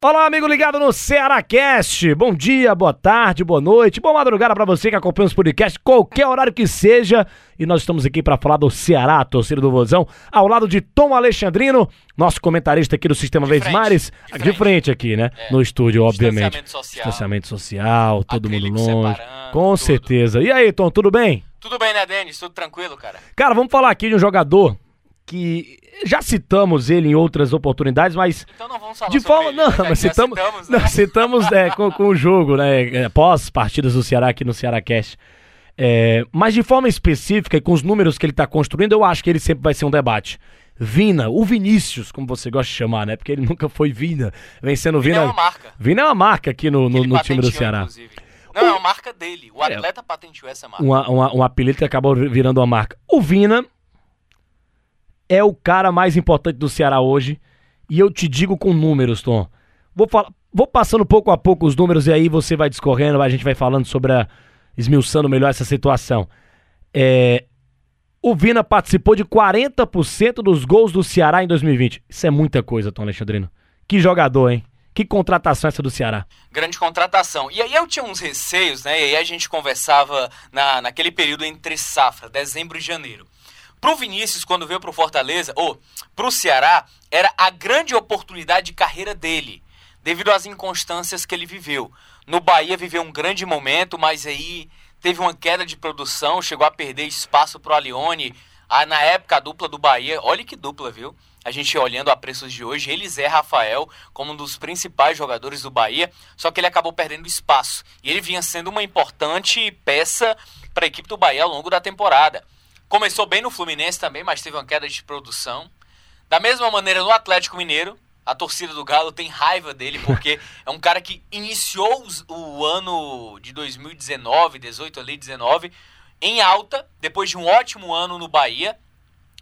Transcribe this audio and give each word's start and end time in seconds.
Olá, 0.00 0.26
amigo 0.26 0.46
ligado 0.46 0.78
no 0.78 0.92
Ceará 0.92 1.42
Cast. 1.42 2.14
Bom 2.14 2.32
dia, 2.32 2.72
boa 2.72 2.94
tarde, 2.94 3.42
boa 3.42 3.60
noite, 3.60 4.00
boa 4.00 4.14
madrugada 4.14 4.54
para 4.54 4.64
você 4.64 4.90
que 4.90 4.94
acompanha 4.94 5.26
os 5.26 5.34
podcasts, 5.34 5.76
qualquer 5.82 6.24
horário 6.24 6.52
que 6.52 6.68
seja. 6.68 7.26
E 7.58 7.66
nós 7.66 7.80
estamos 7.80 8.06
aqui 8.06 8.22
para 8.22 8.38
falar 8.38 8.58
do 8.58 8.70
Ceará, 8.70 9.24
torcida 9.24 9.60
do 9.60 9.72
Vozão, 9.72 10.06
ao 10.30 10.46
lado 10.46 10.68
de 10.68 10.80
Tom 10.80 11.16
Alexandrino, 11.16 11.88
nosso 12.16 12.40
comentarista 12.40 12.94
aqui 12.94 13.08
do 13.08 13.14
Sistema 13.16 13.44
De 13.48 13.58
frente, 13.58 13.72
Mares, 13.72 14.12
de 14.28 14.34
de 14.34 14.38
frente. 14.44 14.56
frente 14.56 14.90
aqui, 14.92 15.16
né? 15.16 15.32
É. 15.36 15.52
No 15.52 15.60
estúdio, 15.60 16.04
obviamente. 16.04 16.62
Distanciamento 16.62 16.70
social. 16.70 17.04
Distanciamento 17.04 17.48
social, 17.48 18.22
todo 18.22 18.48
mundo 18.48 18.66
Acrílico 18.66 18.78
longe. 18.78 19.16
separando, 19.16 19.52
Com 19.52 19.64
tudo. 19.64 19.76
certeza. 19.78 20.40
E 20.40 20.52
aí, 20.52 20.72
Tom, 20.72 20.90
tudo 20.92 21.10
bem? 21.10 21.42
Tudo 21.58 21.76
bem, 21.76 21.92
né, 21.92 22.06
Denis? 22.06 22.38
Tudo 22.38 22.52
tranquilo, 22.52 22.96
cara? 22.96 23.18
Cara, 23.34 23.52
vamos 23.52 23.72
falar 23.72 23.90
aqui 23.90 24.08
de 24.08 24.14
um 24.14 24.18
jogador 24.20 24.76
que 25.28 25.78
já 26.04 26.22
citamos 26.22 26.90
ele 26.90 27.08
em 27.08 27.14
outras 27.14 27.52
oportunidades, 27.52 28.16
mas 28.16 28.46
Então 28.54 28.68
não 28.68 28.78
vamos 28.78 28.98
falar 28.98 29.10
de 29.10 29.20
forma. 29.20 29.48
ele, 29.50 29.56
Não, 29.56 29.68
né? 29.68 29.76
Já 29.76 29.84
mas 29.84 29.98
citamos. 29.98 30.38
citamos, 30.38 30.68
não, 30.68 30.78
né? 30.78 30.86
citamos 30.88 31.52
é, 31.52 31.70
com, 31.70 31.90
com 31.90 32.06
o 32.08 32.14
jogo, 32.16 32.56
né? 32.56 32.82
é, 32.94 33.08
Pós 33.08 33.50
partidas 33.50 33.94
do 33.94 34.02
Ceará 34.02 34.28
aqui 34.28 34.44
no 34.44 34.54
Ceará 34.54 34.80
Cast. 34.80 35.16
É, 35.76 36.24
mas 36.32 36.54
de 36.54 36.62
forma 36.62 36.88
específica 36.88 37.56
e 37.56 37.60
com 37.60 37.72
os 37.72 37.82
números 37.82 38.18
que 38.18 38.26
ele 38.26 38.32
tá 38.32 38.46
construindo, 38.46 38.92
eu 38.92 39.04
acho 39.04 39.22
que 39.22 39.30
ele 39.30 39.38
sempre 39.38 39.62
vai 39.62 39.74
ser 39.74 39.84
um 39.84 39.90
debate. 39.90 40.38
Vina, 40.80 41.28
o 41.28 41.44
Vinícius, 41.44 42.12
como 42.12 42.26
você 42.26 42.50
gosta 42.50 42.70
de 42.70 42.76
chamar, 42.76 43.06
né? 43.06 43.16
Porque 43.16 43.32
ele 43.32 43.42
nunca 43.46 43.68
foi 43.68 43.92
Vina. 43.92 44.32
Vencendo 44.62 45.00
Vina 45.00 45.16
Vina. 45.20 45.24
é 45.26 45.32
uma 45.32 45.34
marca. 45.34 45.68
Vina 45.78 46.02
é 46.02 46.04
uma 46.04 46.14
marca 46.14 46.50
aqui 46.50 46.70
no, 46.70 46.88
no, 46.88 47.04
no 47.04 47.18
time 47.20 47.40
do 47.40 47.50
Ceará. 47.50 47.78
inclusive. 47.80 48.10
Não, 48.54 48.62
é 48.66 48.70
uma 48.72 48.80
marca 48.80 49.12
dele. 49.12 49.50
O 49.54 49.62
É. 49.64 49.74
atleta 49.74 50.02
patenteou 50.02 50.50
essa 50.50 50.68
marca. 50.68 50.82
uma, 50.84 51.08
uma- 51.08 51.34
um 51.36 51.42
apelido 51.42 51.78
que 51.78 51.84
acabou 51.84 52.14
virando 52.14 52.58
uma 52.58 52.66
marca. 52.66 52.96
O 53.08 53.20
Vina 53.20 53.64
é 55.28 55.42
o 55.42 55.54
cara 55.54 55.92
mais 55.92 56.16
importante 56.16 56.56
do 56.56 56.68
Ceará 56.68 57.00
hoje. 57.00 57.40
E 57.90 57.98
eu 57.98 58.10
te 58.10 58.28
digo 58.28 58.56
com 58.56 58.72
números, 58.72 59.22
Tom. 59.22 59.48
Vou, 59.94 60.08
falar, 60.08 60.30
vou 60.52 60.66
passando 60.66 61.04
pouco 61.04 61.30
a 61.30 61.38
pouco 61.38 61.66
os 61.66 61.74
números 61.74 62.06
e 62.06 62.12
aí 62.12 62.28
você 62.28 62.56
vai 62.56 62.68
discorrendo, 62.68 63.20
a 63.20 63.28
gente 63.28 63.44
vai 63.44 63.54
falando 63.54 63.86
sobre 63.86 64.12
a. 64.12 64.28
esmiuçando 64.76 65.28
melhor 65.28 65.48
essa 65.48 65.64
situação. 65.64 66.28
É, 66.92 67.44
o 68.20 68.34
Vina 68.34 68.64
participou 68.64 69.14
de 69.14 69.24
40% 69.24 70.42
dos 70.42 70.64
gols 70.64 70.92
do 70.92 71.02
Ceará 71.02 71.42
em 71.42 71.46
2020. 71.46 72.02
Isso 72.08 72.26
é 72.26 72.30
muita 72.30 72.62
coisa, 72.62 72.92
Tom 72.92 73.02
Alexandrino. 73.02 73.50
Que 73.86 74.00
jogador, 74.00 74.50
hein? 74.50 74.64
Que 74.92 75.04
contratação 75.04 75.68
essa 75.68 75.80
do 75.80 75.90
Ceará. 75.90 76.26
Grande 76.50 76.76
contratação. 76.76 77.48
E 77.50 77.62
aí 77.62 77.72
eu 77.72 77.86
tinha 77.86 78.04
uns 78.04 78.18
receios, 78.18 78.82
né? 78.82 79.00
E 79.00 79.04
aí 79.04 79.16
a 79.16 79.22
gente 79.22 79.48
conversava 79.48 80.28
na, 80.52 80.82
naquele 80.82 81.12
período 81.12 81.44
entre 81.44 81.78
safra, 81.78 82.28
dezembro 82.28 82.76
e 82.76 82.80
janeiro. 82.80 83.24
Pro 83.80 83.96
Vinícius, 83.96 84.44
quando 84.44 84.66
veio 84.66 84.80
pro 84.80 84.92
Fortaleza, 84.92 85.52
ou 85.54 85.80
pro 86.16 86.30
Ceará, 86.30 86.84
era 87.10 87.32
a 87.36 87.48
grande 87.50 87.94
oportunidade 87.94 88.66
de 88.66 88.72
carreira 88.72 89.14
dele, 89.14 89.62
devido 90.02 90.32
às 90.32 90.46
inconstâncias 90.46 91.24
que 91.24 91.34
ele 91.34 91.46
viveu. 91.46 91.92
No 92.26 92.40
Bahia 92.40 92.76
viveu 92.76 93.02
um 93.02 93.12
grande 93.12 93.46
momento, 93.46 93.98
mas 93.98 94.26
aí 94.26 94.68
teve 95.00 95.20
uma 95.20 95.32
queda 95.32 95.64
de 95.64 95.76
produção, 95.76 96.42
chegou 96.42 96.66
a 96.66 96.70
perder 96.70 97.04
espaço 97.04 97.60
pro 97.60 97.72
Alione. 97.72 98.34
Ah, 98.68 98.84
na 98.84 99.00
época, 99.00 99.36
a 99.36 99.40
dupla 99.40 99.68
do 99.68 99.78
Bahia, 99.78 100.20
olha 100.22 100.44
que 100.44 100.56
dupla, 100.56 100.90
viu? 100.90 101.16
A 101.44 101.50
gente 101.50 101.78
olhando 101.78 102.10
a 102.10 102.16
preços 102.16 102.52
de 102.52 102.64
hoje, 102.64 102.90
ele 102.90 103.08
Zé 103.08 103.26
Rafael 103.26 103.88
como 104.12 104.32
um 104.32 104.36
dos 104.36 104.58
principais 104.58 105.16
jogadores 105.16 105.62
do 105.62 105.70
Bahia, 105.70 106.12
só 106.36 106.50
que 106.50 106.60
ele 106.60 106.66
acabou 106.66 106.92
perdendo 106.92 107.26
espaço. 107.26 107.84
E 108.02 108.10
ele 108.10 108.20
vinha 108.20 108.42
sendo 108.42 108.68
uma 108.68 108.82
importante 108.82 109.70
peça 109.84 110.36
para 110.74 110.84
a 110.84 110.88
equipe 110.88 111.08
do 111.08 111.16
Bahia 111.16 111.44
ao 111.44 111.48
longo 111.48 111.70
da 111.70 111.80
temporada. 111.80 112.44
Começou 112.88 113.26
bem 113.26 113.42
no 113.42 113.50
Fluminense 113.50 114.00
também, 114.00 114.24
mas 114.24 114.40
teve 114.40 114.56
uma 114.56 114.64
queda 114.64 114.88
de 114.88 115.02
produção. 115.02 115.70
Da 116.26 116.40
mesma 116.40 116.70
maneira 116.70 117.02
no 117.02 117.10
Atlético 117.10 117.54
Mineiro, 117.54 117.98
a 118.24 118.34
torcida 118.34 118.72
do 118.72 118.82
Galo 118.82 119.12
tem 119.12 119.28
raiva 119.28 119.74
dele 119.74 119.98
porque 119.98 120.40
é 120.64 120.70
um 120.70 120.80
cara 120.80 120.98
que 120.98 121.22
iniciou 121.30 122.06
o 122.28 122.64
ano 122.64 123.38
de 123.40 123.52
2019, 123.52 124.58
18 124.58 125.00
ali, 125.00 125.18
19, 125.18 125.70
em 126.18 126.40
alta, 126.40 126.88
depois 126.98 127.28
de 127.28 127.36
um 127.36 127.44
ótimo 127.44 127.92
ano 127.92 128.18
no 128.18 128.26
Bahia, 128.26 128.78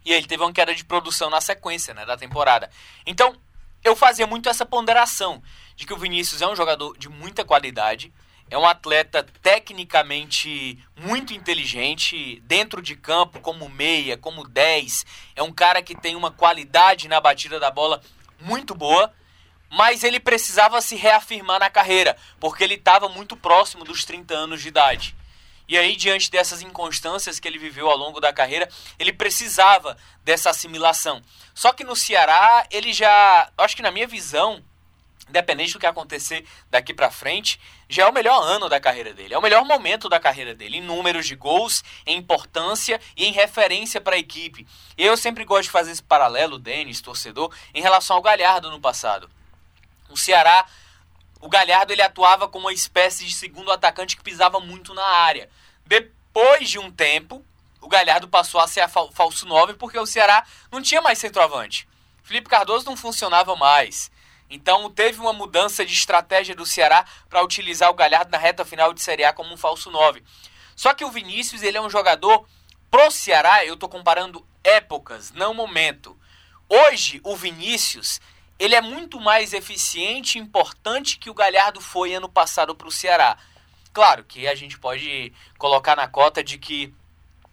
e 0.05 0.13
ele 0.13 0.27
teve 0.27 0.43
uma 0.43 0.53
queda 0.53 0.75
de 0.75 0.85
produção 0.85 1.31
na 1.31 1.41
sequência 1.41 1.95
né, 1.95 2.05
da 2.05 2.17
temporada. 2.17 2.69
Então, 3.07 3.37
eu 3.85 3.95
fazia 3.95 4.27
muito 4.27 4.49
essa 4.49 4.67
ponderação 4.67 5.41
de 5.77 5.87
que 5.87 5.95
o 5.95 5.99
Vinícius 5.99 6.43
é 6.43 6.49
um 6.49 6.57
jogador 6.57 6.99
de 6.99 7.09
muita 7.09 7.45
qualidade, 7.45 8.13
é 8.49 8.57
um 8.57 8.67
atleta 8.67 9.27
tecnicamente 9.43 10.79
muito 10.97 11.35
inteligente, 11.35 12.41
dentro 12.45 12.81
de 12.81 12.95
campo, 12.95 13.41
como 13.41 13.69
meia, 13.69 14.17
como 14.17 14.47
10. 14.47 15.05
É 15.35 15.43
um 15.43 15.53
cara 15.53 15.83
que 15.83 15.95
tem 15.95 16.15
uma 16.15 16.31
qualidade 16.31 17.09
na 17.09 17.21
batida 17.21 17.59
da 17.59 17.71
bola 17.71 18.01
muito 18.41 18.75
boa, 18.75 19.13
mas 19.69 20.05
ele 20.05 20.21
precisava 20.21 20.81
se 20.81 20.95
reafirmar 20.95 21.59
na 21.59 21.69
carreira, 21.69 22.17
porque 22.39 22.63
ele 22.63 22.75
estava 22.75 23.09
muito 23.09 23.37
próximo 23.37 23.85
dos 23.85 24.05
30 24.05 24.35
anos 24.35 24.63
de 24.63 24.69
idade. 24.69 25.17
E 25.69 25.77
aí, 25.77 25.97
diante 25.97 26.31
dessas 26.31 26.63
inconstâncias 26.63 27.41
que 27.41 27.49
ele 27.49 27.59
viveu 27.59 27.91
ao 27.91 27.97
longo 27.97 28.21
da 28.21 28.33
carreira, 28.33 28.69
ele 29.01 29.13
precisava 29.13 29.97
dessa 30.23 30.51
assimilação. 30.51 31.21
Só 31.53 31.73
que 31.73 31.83
no 31.83 31.97
Ceará, 31.97 32.65
ele 32.71 32.93
já, 32.93 33.51
acho 33.59 33.75
que 33.75 33.83
na 33.83 33.91
minha 33.91 34.07
visão, 34.07 34.63
independente 35.29 35.73
do 35.73 35.79
que 35.79 35.87
acontecer 35.87 36.47
daqui 36.71 36.95
pra 36.95 37.11
frente, 37.11 37.61
já 37.89 38.05
é 38.05 38.07
o 38.07 38.13
melhor 38.13 38.41
ano 38.43 38.69
da 38.69 38.81
carreira 38.81 39.13
dele, 39.13 39.35
é 39.35 39.39
o 39.39 39.43
melhor 39.43 39.65
momento 39.65 40.09
da 40.09 40.21
carreira 40.21 40.55
dele, 40.55 40.79
em 40.79 40.83
números 40.83 41.27
de 41.27 41.35
gols, 41.35 41.83
em 42.07 42.17
importância 42.17 43.01
e 43.17 43.27
em 43.27 43.33
referência 43.33 44.01
para 44.01 44.17
a 44.17 44.19
equipe. 44.19 44.67
E 44.97 45.05
eu 45.05 45.17
sempre 45.17 45.45
gosto 45.45 45.65
de 45.65 45.71
fazer 45.71 45.93
esse 45.93 46.03
paralelo, 46.03 46.59
Denis, 46.59 47.01
torcedor, 47.01 47.53
em 47.75 47.83
relação 47.83 48.17
ao 48.17 48.23
Galhardo 48.23 48.71
no 48.71 48.81
passado. 48.81 49.31
O 50.09 50.17
Ceará, 50.17 50.67
o 51.41 51.49
Galhardo 51.49 51.93
ele 51.93 52.03
atuava 52.03 52.49
como 52.49 52.67
uma 52.67 52.73
espécie 52.73 53.25
de 53.25 53.35
segundo 53.35 53.73
atacante 53.73 54.17
que 54.17 54.23
pisava 54.23 54.61
muito 54.61 54.95
na 54.95 55.05
área. 55.05 55.51
Depois 55.85 56.71
de 56.71 56.79
um 56.79 56.91
tempo, 56.91 57.45
o 57.81 57.89
Galhardo 57.89 58.29
passou 58.29 58.61
a 58.61 58.67
ser 58.67 58.89
falso 58.89 59.47
9 59.47 59.75
porque 59.75 59.99
o 59.99 60.07
Ceará 60.07 60.45
não 60.71 60.81
tinha 60.81 61.01
mais 61.03 61.19
centroavante. 61.19 61.89
Felipe 62.23 62.49
Cardoso 62.49 62.87
não 62.87 62.97
funcionava 62.97 63.55
mais. 63.55 64.11
Então 64.49 64.89
teve 64.91 65.21
uma 65.21 65.33
mudança 65.33 65.85
de 65.85 65.93
estratégia 65.93 66.55
do 66.55 66.65
Ceará 66.65 67.05
para 67.29 67.43
utilizar 67.43 67.91
o 67.91 67.95
Galhardo 67.95 68.31
na 68.31 68.39
reta 68.39 68.65
final 68.65 68.93
de 68.93 69.03
Série 69.03 69.25
A 69.25 69.33
como 69.33 69.53
um 69.53 69.57
falso 69.57 69.91
9. 69.91 70.23
Só 70.75 70.95
que 70.95 71.05
o 71.05 71.11
Vinícius, 71.11 71.63
ele 71.63 71.79
é 71.79 71.81
um 71.81 71.91
jogador 71.91 72.47
pro 72.91 73.11
Ceará, 73.11 73.65
eu 73.65 73.77
tô 73.77 73.89
comparando 73.89 74.47
épocas, 74.63 75.33
não 75.33 75.55
momento. 75.55 76.17
Hoje, 76.69 77.21
o 77.25 77.35
Vinícius, 77.35 78.21
ele 78.59 78.75
é 78.75 78.81
muito 78.81 79.21
mais 79.21 79.53
eficiente 79.53 80.39
e 80.39 80.41
importante 80.41 81.19
que 81.19 81.31
o 81.31 81.35
Galhardo 81.35 81.81
foi 81.81 82.15
ano 82.15 82.29
passado 82.29 82.75
pro 82.75 82.91
Ceará. 82.91 83.37
Claro 83.93 84.25
que 84.25 84.47
a 84.47 84.55
gente 84.55 84.79
pode 84.79 85.33
colocar 85.59 85.97
na 85.97 86.07
cota 86.07 86.45
de 86.45 86.59
que 86.59 86.93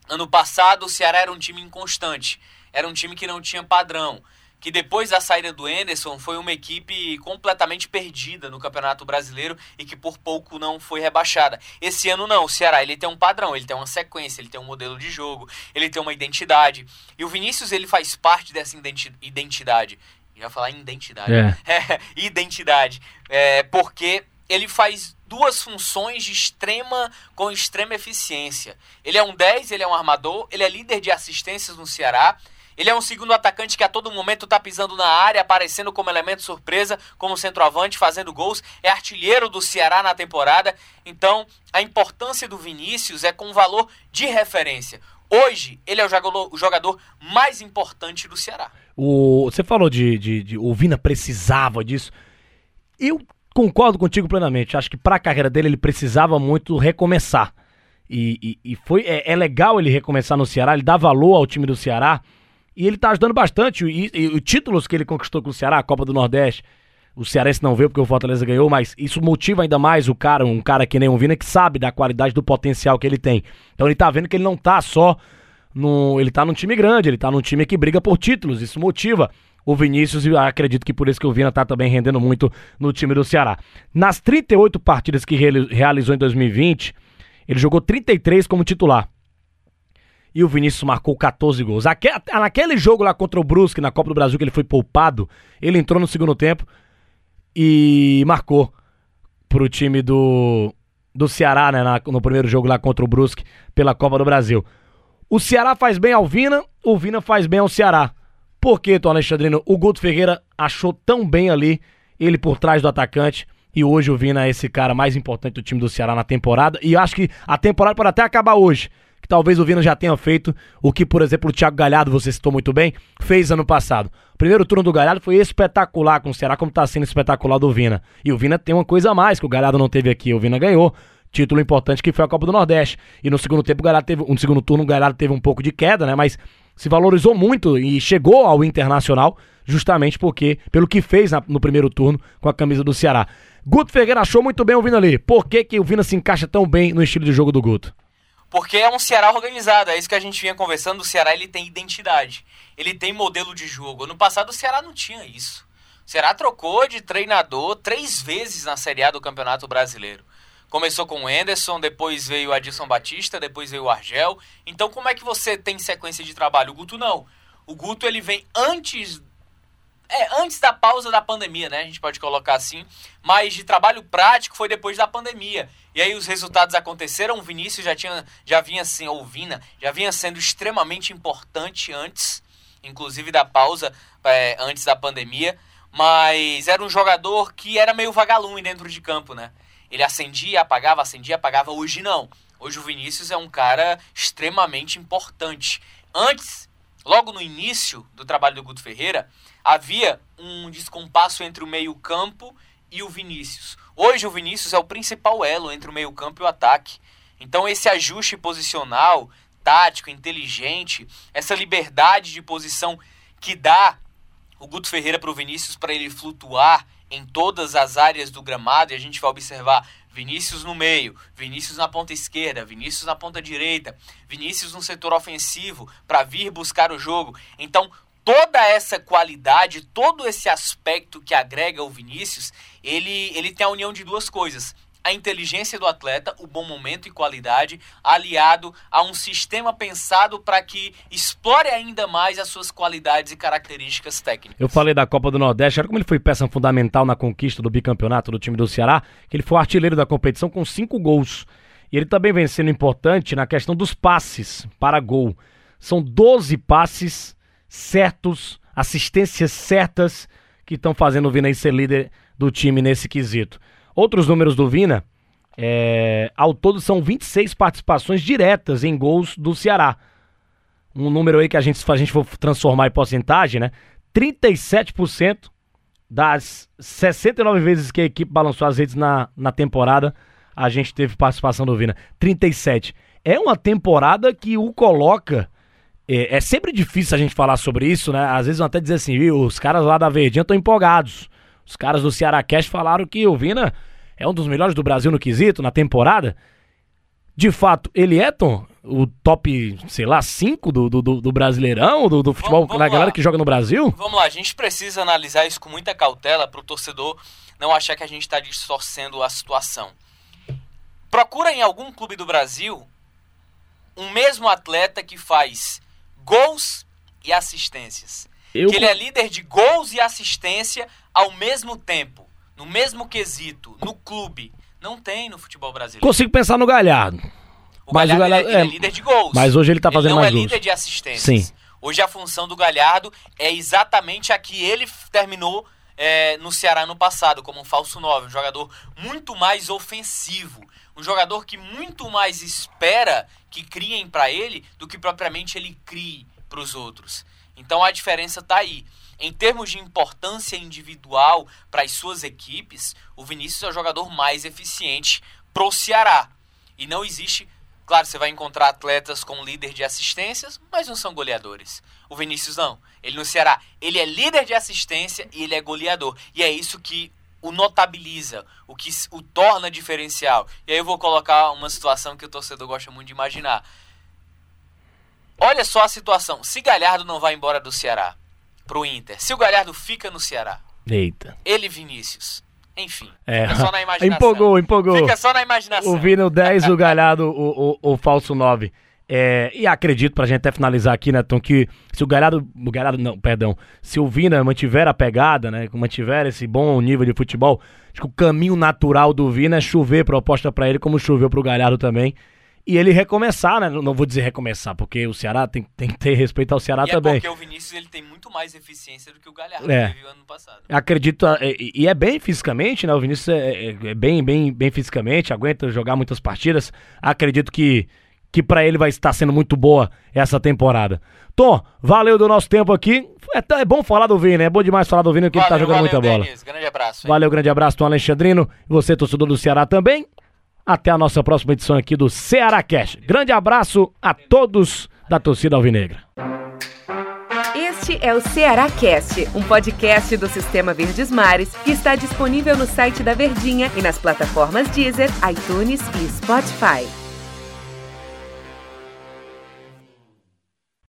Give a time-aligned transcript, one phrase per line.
[0.09, 2.39] ano passado o Ceará era um time inconstante,
[2.71, 4.21] era um time que não tinha padrão,
[4.63, 9.83] que depois da saída do Enderson foi uma equipe completamente perdida no Campeonato Brasileiro e
[9.83, 11.59] que por pouco não foi rebaixada.
[11.81, 14.61] Esse ano não, o Ceará ele tem um padrão, ele tem uma sequência, ele tem
[14.61, 16.85] um modelo de jogo, ele tem uma identidade.
[17.19, 19.99] E o Vinícius ele faz parte dessa identi- identidade.
[20.33, 21.33] Já falar em identidade.
[21.33, 21.57] É.
[21.67, 23.01] É, identidade.
[23.27, 28.77] É, porque ele faz duas funções de extrema com extrema eficiência.
[29.03, 32.37] Ele é um 10, ele é um armador, ele é líder de assistências no Ceará.
[32.77, 36.09] Ele é um segundo atacante que a todo momento tá pisando na área, aparecendo como
[36.09, 38.63] elemento surpresa, como centroavante, fazendo gols.
[38.81, 40.75] É artilheiro do Ceará na temporada.
[41.05, 44.99] Então, a importância do Vinícius é com valor de referência.
[45.29, 46.99] Hoje, ele é o jogador,
[47.33, 48.69] mais importante do Ceará.
[48.95, 52.11] O, você falou de, de, de- O Vina precisava disso.
[52.99, 53.19] Eu
[53.53, 54.77] concordo contigo plenamente.
[54.77, 57.53] Acho que pra carreira dele ele precisava muito recomeçar.
[58.09, 61.47] E, e, e foi, é, é legal ele recomeçar no Ceará, ele dá valor ao
[61.47, 62.21] time do Ceará.
[62.75, 63.85] E ele tá ajudando bastante.
[63.85, 66.63] E, e os títulos que ele conquistou com o Ceará, a Copa do Nordeste,
[67.15, 70.45] O Cearense não veio porque o Fortaleza ganhou, mas isso motiva ainda mais o cara,
[70.45, 73.43] um cara que nem o Vina, que sabe da qualidade do potencial que ele tem.
[73.75, 75.15] Então ele tá vendo que ele não tá só
[75.75, 76.19] no.
[76.19, 78.61] Ele tá num time grande, ele tá num time que briga por títulos.
[78.61, 79.29] Isso motiva
[79.65, 82.91] o Vinícius e acredito que por isso que o Vina tá também rendendo muito no
[82.91, 83.57] time do Ceará.
[83.93, 86.93] Nas 38 partidas que realizou em 2020,
[87.47, 89.07] ele jogou 33 como titular.
[90.33, 91.85] E o Vinícius marcou 14 gols.
[92.33, 95.29] naquele jogo lá contra o Brusque, na Copa do Brasil, que ele foi poupado,
[95.61, 96.65] ele entrou no segundo tempo
[97.55, 98.73] e marcou
[99.47, 100.73] pro time do,
[101.13, 103.43] do Ceará, né, na, no primeiro jogo lá contra o Brusque
[103.75, 104.65] pela Copa do Brasil.
[105.29, 108.11] O Ceará faz bem ao Vina, o Vina faz bem ao Ceará.
[108.59, 109.61] Por que, Tom Alexandrino?
[109.65, 111.79] O Guto Ferreira achou tão bem ali,
[112.19, 113.45] ele por trás do atacante,
[113.75, 116.79] e hoje o Vina é esse cara mais importante do time do Ceará na temporada,
[116.81, 118.89] e acho que a temporada pode até acabar hoje
[119.23, 122.29] que talvez o Vina já tenha feito o que, por exemplo, o Thiago Galhardo, você
[122.29, 124.11] citou muito bem, fez ano passado.
[124.33, 127.71] O primeiro turno do Galhardo foi espetacular com o Ceará, como está sendo espetacular do
[127.71, 128.03] Vina.
[128.25, 130.33] E o Vina tem uma coisa a mais que o Galhardo não teve aqui.
[130.33, 130.93] O Vina ganhou
[131.31, 132.97] título importante que foi a Copa do Nordeste.
[133.23, 135.63] E no segundo tempo, o Galhardo teve, no segundo turno, o Galhardo teve um pouco
[135.63, 136.15] de queda, né?
[136.15, 136.37] Mas
[136.75, 141.89] se valorizou muito e chegou ao Internacional justamente porque pelo que fez na, no primeiro
[141.89, 143.25] turno com a camisa do Ceará.
[143.65, 145.17] Guto Ferreira achou muito bem o Vina ali.
[145.17, 147.95] Por que, que o Vina se encaixa tão bem no estilo de jogo do Guto?
[148.53, 151.01] Porque é um Ceará organizado, é isso que a gente vinha conversando.
[151.01, 152.45] O Ceará ele tem identidade,
[152.77, 154.05] ele tem modelo de jogo.
[154.05, 155.67] No passado o Ceará não tinha isso.
[156.05, 160.23] O Ceará trocou de treinador três vezes na Série A do Campeonato Brasileiro.
[160.69, 164.37] Começou com o Enderson, depois veio o Adilson Batista, depois veio o Argel.
[164.67, 166.73] Então como é que você tem sequência de trabalho?
[166.73, 167.25] O Guto não.
[167.65, 169.19] O Guto ele vem antes
[170.09, 171.81] é, antes da pausa da pandemia, né?
[171.81, 172.85] A gente pode colocar assim.
[173.21, 175.69] Mas de trabalho prático foi depois da pandemia.
[175.95, 177.37] E aí os resultados aconteceram.
[177.37, 182.43] O Vinícius já tinha, já vinha assim, ou Vina, já vinha sendo extremamente importante antes,
[182.83, 185.57] inclusive da pausa, é, antes da pandemia.
[185.91, 189.51] Mas era um jogador que era meio vagalume dentro de campo, né?
[189.89, 191.71] Ele acendia, apagava, acendia, apagava.
[191.71, 192.29] Hoje não.
[192.59, 195.81] Hoje o Vinícius é um cara extremamente importante.
[196.13, 196.67] Antes,
[197.05, 199.29] logo no início do trabalho do Guto Ferreira,
[199.63, 202.55] havia um descompasso entre o meio-campo
[202.91, 203.77] e o Vinícius.
[203.95, 206.99] Hoje o Vinícius é o principal elo entre o meio-campo e o ataque.
[207.39, 209.29] Então esse ajuste posicional,
[209.63, 212.99] tático, inteligente, essa liberdade de posição
[213.39, 213.97] que dá
[214.59, 218.91] o Guto Ferreira para o Vinícius para ele flutuar em todas as áreas do gramado
[218.91, 223.41] e a gente vai observar Vinícius no meio, Vinícius na ponta esquerda, Vinícius na ponta
[223.41, 223.97] direita,
[224.29, 227.35] Vinícius no setor ofensivo para vir buscar o jogo.
[227.57, 227.91] Então,
[228.23, 233.91] toda essa qualidade, todo esse aspecto que agrega o Vinícius, ele, ele tem a união
[233.91, 234.75] de duas coisas.
[235.03, 240.61] A inteligência do atleta, o bom momento e qualidade, aliado a um sistema pensado para
[240.61, 244.59] que explore ainda mais as suas qualidades e características técnicas.
[244.59, 247.69] Eu falei da Copa do Nordeste, olha como ele foi peça fundamental na conquista do
[247.69, 251.45] bicampeonato do time do Ceará, que ele foi artilheiro da competição com cinco gols.
[251.91, 255.37] E ele também vem sendo importante na questão dos passes para gol.
[255.79, 257.35] São 12 passes
[257.67, 260.27] certos, assistências certas
[260.65, 263.59] que estão fazendo o Vina ser líder do time nesse quesito.
[263.95, 265.03] Outros números do Vina,
[265.57, 269.97] é, ao todo são 26 participações diretas em gols do Ceará.
[270.95, 273.71] Um número aí que a gente, se a gente for transformar em porcentagem, né?
[274.13, 275.49] 37%
[276.09, 280.13] das 69 vezes que a equipe balançou as redes na, na temporada,
[280.55, 281.95] a gente teve participação do Vina.
[282.19, 282.93] 37.
[283.25, 285.49] É uma temporada que o coloca
[286.07, 288.25] é, é, sempre difícil a gente falar sobre isso, né?
[288.25, 291.29] Às vezes vão até dizer assim, viu, os caras lá da Verdinha estão empolgados.
[291.65, 293.73] Os caras do Ceará Cast falaram que o Vina
[294.17, 296.35] é um dos melhores do Brasil no quesito, na temporada.
[297.35, 302.21] De fato, ele é, Tom, o top, sei lá, 5 do, do, do, Brasileirão, do,
[302.21, 303.91] do futebol, vamos, vamos da galera que joga no Brasil?
[303.97, 307.17] Vamos lá, a gente precisa analisar isso com muita cautela para o torcedor
[307.59, 309.91] não achar que a gente está distorcendo a situação.
[311.09, 312.85] Procura em algum clube do Brasil
[313.95, 315.81] um mesmo atleta que faz
[316.25, 316.85] gols
[317.23, 318.27] e assistências.
[318.53, 318.69] Eu...
[318.69, 322.27] Que ele é líder de gols e assistência ao mesmo tempo,
[322.57, 324.51] no mesmo quesito, no clube.
[324.81, 326.05] Não tem no futebol brasileiro.
[326.05, 327.17] Consigo pensar no Galhardo.
[327.85, 329.31] O mas Galhardo, o Galhardo é, é, líder de gols.
[329.33, 331.45] Mas hoje ele tá fazendo ele não mais é líder de assistências.
[331.47, 331.53] Sim.
[331.81, 335.65] Hoje a função do Galhardo é exatamente a que ele terminou
[335.97, 340.65] é, no Ceará no passado, como um falso 9, um jogador muito mais ofensivo,
[340.95, 346.25] um jogador que muito mais espera que criem para ele do que propriamente ele crie
[346.49, 347.25] para os outros.
[347.55, 348.85] Então a diferença está aí.
[349.23, 354.43] Em termos de importância individual para as suas equipes, o Vinícius é o jogador mais
[354.43, 356.29] eficiente pro Ceará.
[356.77, 357.47] E não existe
[357.85, 361.81] Claro, você vai encontrar atletas com líder de assistências, mas não são goleadores.
[362.09, 362.79] O Vinícius não.
[363.01, 366.17] Ele no Ceará, ele é líder de assistência e ele é goleador.
[366.35, 367.11] E é isso que
[367.41, 370.47] o notabiliza, o que o torna diferencial.
[370.67, 373.65] E aí eu vou colocar uma situação que o torcedor gosta muito de imaginar.
[375.37, 376.43] Olha só a situação.
[376.43, 378.17] Se Galhardo não vai embora do Ceará
[378.67, 381.35] pro Inter, se o Galhardo fica no Ceará, Eita.
[381.45, 382.43] ele Vinícius.
[382.75, 383.43] Enfim, É.
[383.47, 384.15] fica só na imaginação.
[384.17, 384.97] Empolgou, empolgou.
[384.97, 385.93] Fica só na imaginação.
[385.93, 388.71] O Vino 10, o Galhardo, o, o, o falso 9.
[389.07, 392.71] É, e acredito, pra gente até finalizar aqui, né, Tom, que se o Galhardo, o
[392.71, 397.13] Galhardo, não, perdão, se o Vina mantiver a pegada, né, mantiver esse bom nível de
[397.13, 401.29] futebol, acho que o caminho natural do Vina é chover proposta pra ele, como choveu
[401.29, 402.15] pro Galhardo também,
[402.65, 406.13] e ele recomeçar, né, não vou dizer recomeçar, porque o Ceará tem, tem que ter
[406.15, 407.13] respeito ao Ceará E é também.
[407.15, 409.89] porque o Vinícius ele tem muito mais eficiência do que o Galhardo É.
[409.89, 410.59] teve ano passado.
[410.69, 412.93] Acredito, é, e é bem fisicamente, né?
[412.93, 416.71] O Vinícius é, é- é bem, bem, bem fisicamente, aguenta jogar muitas partidas.
[417.01, 417.87] Acredito que,
[418.31, 421.01] que para ele vai estar sendo muito boa essa temporada.
[421.35, 423.07] Tom, valeu do nosso tempo aqui.
[423.33, 425.45] É, t- é bom falar do Vini, é bom demais falar do Vini, porque ele
[425.45, 426.23] tá Valeu, jogando valeu, muita bola.
[426.25, 426.43] Denis.
[426.43, 427.07] Grande abraço.
[427.07, 427.09] hein?
[427.09, 428.47] Valeu, grande abraço, Tom Alexandrino.
[428.67, 430.05] Você, torcedor do Ceará também.
[430.65, 432.97] Até a nossa próxima edição aqui do Ceará Cash.
[433.05, 436.03] Grande abraço a todos da torcida alvinegra.
[437.53, 442.65] Este é o Ceará Cast, um podcast do Sistema Verdes Mares que está disponível no
[442.65, 447.02] site da Verdinha e nas plataformas Deezer, iTunes e Spotify.